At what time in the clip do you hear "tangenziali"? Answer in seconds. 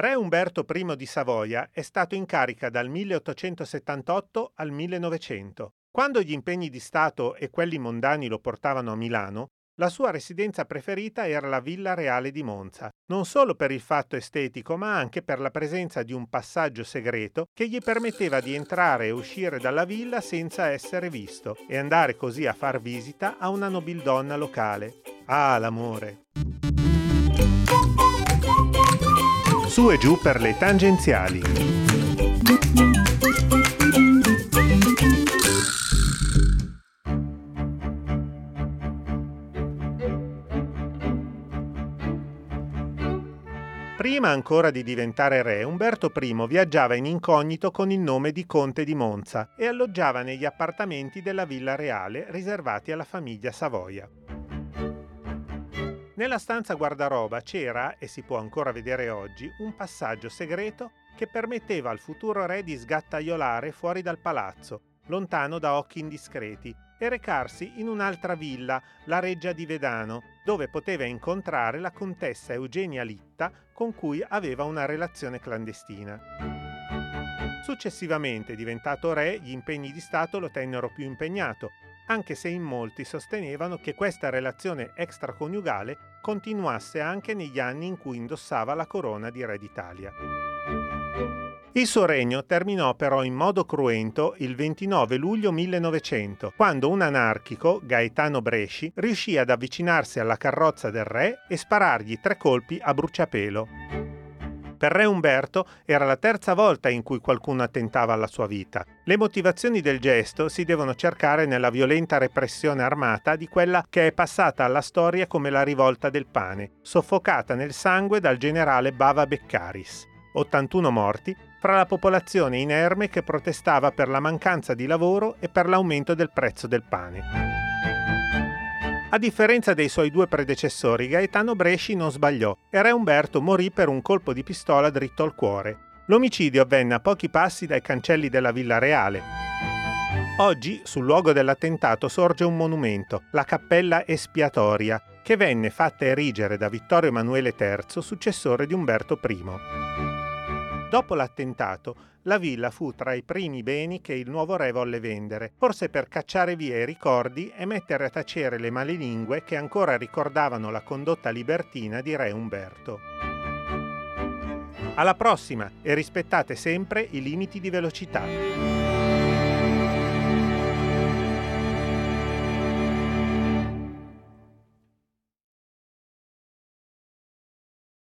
30.58-31.40